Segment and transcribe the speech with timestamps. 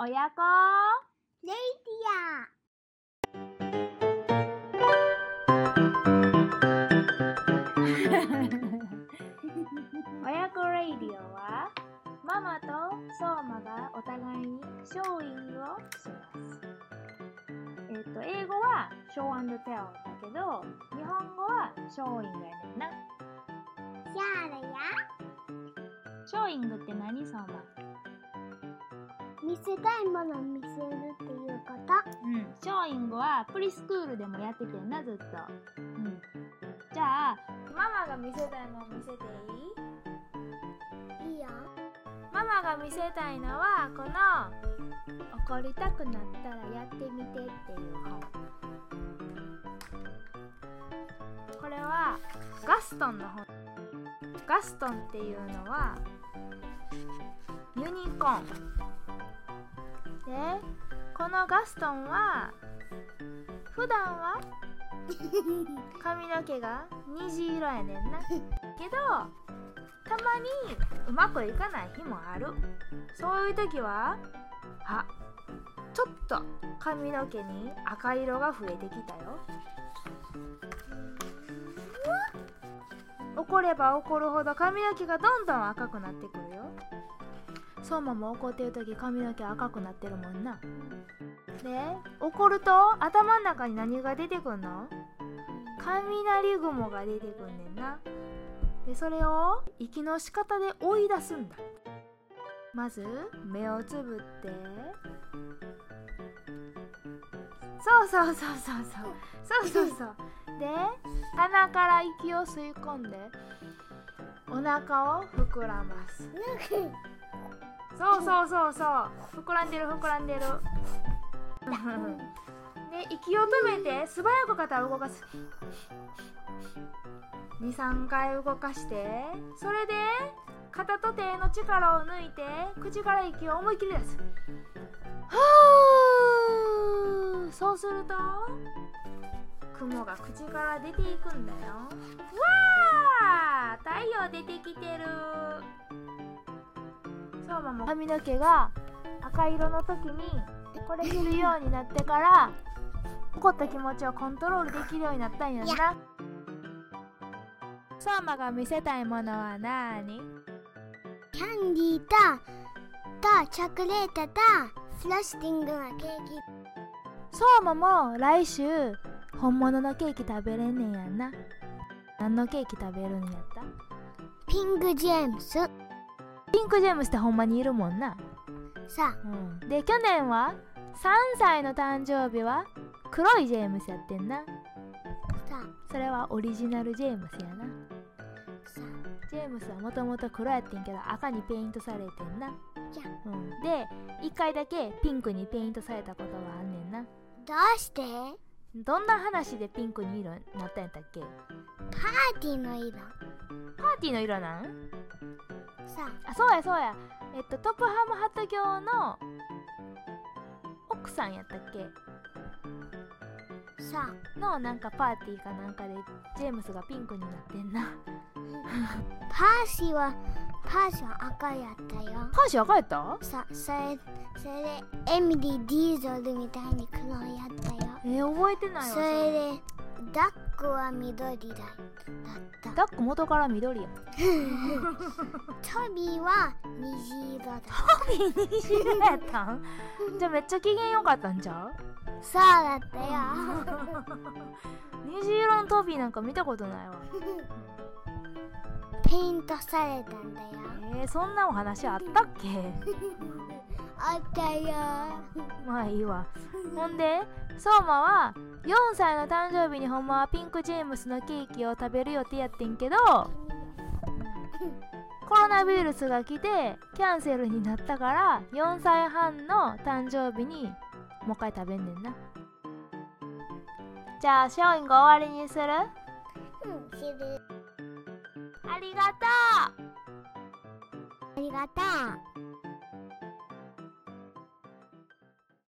[0.00, 0.40] 親子
[1.42, 1.90] レイデ
[10.24, 11.68] 親子レイディオは
[12.22, 12.68] ママと
[13.18, 16.62] ソーマがお互いにショーィングをします。
[17.90, 19.92] えっ、と、英語はショーテルだ
[20.22, 20.62] けど、
[20.96, 22.86] 日本語はショーイングやねんな。
[22.86, 22.92] ィア。
[24.14, 24.78] やーらや。
[26.24, 27.26] ショーイングって何？
[27.26, 27.87] ソーマ
[29.48, 30.72] 見せたいものを見せる
[31.14, 31.94] っていうこと。
[32.22, 35.24] うん、ショーイングはプリスクールでもやっててんなずっと、
[35.78, 36.20] うん、
[36.92, 37.36] じゃあ
[37.74, 39.16] ママが見せたいもの見せてい
[41.30, 41.32] い？
[41.32, 41.46] いいよ。
[42.30, 44.12] ママが見せたいのはこの
[45.48, 48.20] 「怒りたくなったらやってみて」っていう本。
[51.58, 52.18] これは
[52.66, 53.46] ガストンの本。
[54.46, 55.96] ガストンっていうのは
[57.76, 58.44] ユニコーン
[60.28, 60.34] で
[61.16, 62.52] このガストンは
[63.72, 64.40] 普段は
[66.02, 68.18] 髪の毛が虹色やねんな。
[68.28, 68.98] けど
[70.04, 70.76] たまに
[71.08, 72.48] うまくいかない日もある。
[73.14, 74.18] そういう時は
[74.86, 75.06] あ
[75.94, 76.42] ちょっと
[76.78, 79.38] 髪の毛に赤色が増えてきたよ。
[83.36, 86.47] 怒れば怒るほど髪の毛がどんどん赤くなってくる。
[87.88, 90.60] よソーマも怒ってる時髪の毛赤くなってるもんな。
[91.62, 92.70] で怒ると
[93.02, 94.86] 頭の中に何が出てくんの？
[95.80, 97.98] 雷雲が出てくんねんな。
[98.86, 101.56] でそれを息の仕方で追い出すんだ。
[102.74, 103.02] まず
[103.46, 104.52] 目をつぶって。
[107.80, 109.14] そうそうそうそうそう。
[109.42, 110.14] そうそうそう。
[110.60, 110.66] で
[111.36, 113.16] 鼻から息を吸い込んで。
[114.58, 116.28] お腹を膨らます。
[117.96, 119.40] そうそうそうそう。
[119.40, 120.40] 膨らんでる膨らんでる。
[122.90, 125.24] で息を止めて素早く肩を動かす。
[127.60, 129.26] 23回動かして
[129.56, 129.94] それで
[130.72, 132.42] 肩と手の力を抜いて
[132.80, 134.16] 口から息を思いっきり出す。
[134.16, 137.52] はー。
[137.52, 138.14] そうすると
[139.78, 141.74] 雲が口から出ていくんだよ。
[141.74, 142.77] わー。
[144.32, 145.04] 出てきてる。
[147.48, 148.70] そうマも髪の毛が
[149.22, 150.22] 赤色の時に
[150.86, 152.50] これするようになってから
[153.36, 155.96] 怒った気持ちをコントロールできるようになったんやんな
[157.98, 160.20] 相馬が見せたいものはなーに？
[161.32, 162.06] キャンディーと、
[163.20, 164.40] とチョコレートと
[165.02, 166.34] フロスティングのケーキ。
[167.32, 168.92] 相馬も来週
[169.38, 171.32] 本物のケーキ食べれんねんやんな。
[172.18, 173.62] 何のケーキ食べるんやった？
[174.48, 175.58] ピンクジェームス。
[176.52, 178.16] ピンクジェームスってほんまにいるもんな。
[178.88, 179.68] さうん。
[179.68, 180.54] で去年は
[180.94, 182.64] 3歳の誕生日は
[183.10, 184.38] 黒いジェームスやってんな。
[184.38, 184.42] あ、
[185.48, 187.64] さそれはオリジナルジェームスやな。
[187.64, 187.68] あ、
[188.66, 188.80] さ
[189.30, 192.50] ジェームスはもともと黒やってんけど赤にペイントされてんな、あ。
[192.90, 193.86] じゃあ、うん、で
[194.26, 197.02] 1回だけピンクにペイントされたことがあんねんな。
[197.02, 198.02] どうして？
[198.74, 201.20] どんな話でピンクに色になったんやったっけ？
[201.20, 202.98] パーティーの色。
[203.76, 204.62] パーティーの色なん？
[205.86, 206.94] さあそうやそうや
[207.34, 209.18] えっとトップハムハット教の
[210.90, 211.86] 奥さんやったっけ？
[213.80, 215.94] あ、さのなんかパーティーかなんかで
[216.36, 217.84] ジェームスがピンクになってんなあ。
[219.30, 220.14] パーシーは、
[220.64, 222.28] パーシーは赤やったよ。
[222.32, 223.18] パーシー赤やった？
[223.22, 223.98] さ、それ、
[224.36, 224.82] それで、
[225.14, 227.87] エミリー・ディーゾルみたいに黒やったよ。
[228.10, 229.62] えー、覚えてないわそれで、
[230.12, 231.66] ダックは緑だだっ
[232.62, 232.70] た。
[232.74, 233.94] ダック元から緑やト
[235.94, 237.60] ビーは虹色だ。
[238.50, 239.62] 虹色やったん？
[240.18, 241.72] じゃあめっちゃ機嫌良かったんちゃう？
[242.22, 243.04] そうだったよ。
[245.22, 246.94] 虹色のトビーなんか見たことないわ
[249.08, 250.48] ペイントされたんだよ。
[251.00, 252.48] えー、そんなお話あったっけ？
[253.98, 254.72] あったよ。
[255.66, 256.26] まあいいわ
[256.76, 257.20] ほんで
[257.58, 258.34] 相馬は
[258.64, 262.96] 4歳の誕生日にほんまはピンクジェームスのケーキを食べる予定やってんけど
[265.28, 270.66] コロナウイルスが来てキャンセルになったから4歳半の誕生日に
[271.26, 272.12] もう一回食べんねんな
[274.20, 275.64] じゃあショーイング終わりにする？
[276.64, 277.40] うん、知る。
[278.78, 279.26] ありがと
[279.82, 279.88] う
[281.36, 281.82] ありがと
[282.40, 282.47] う。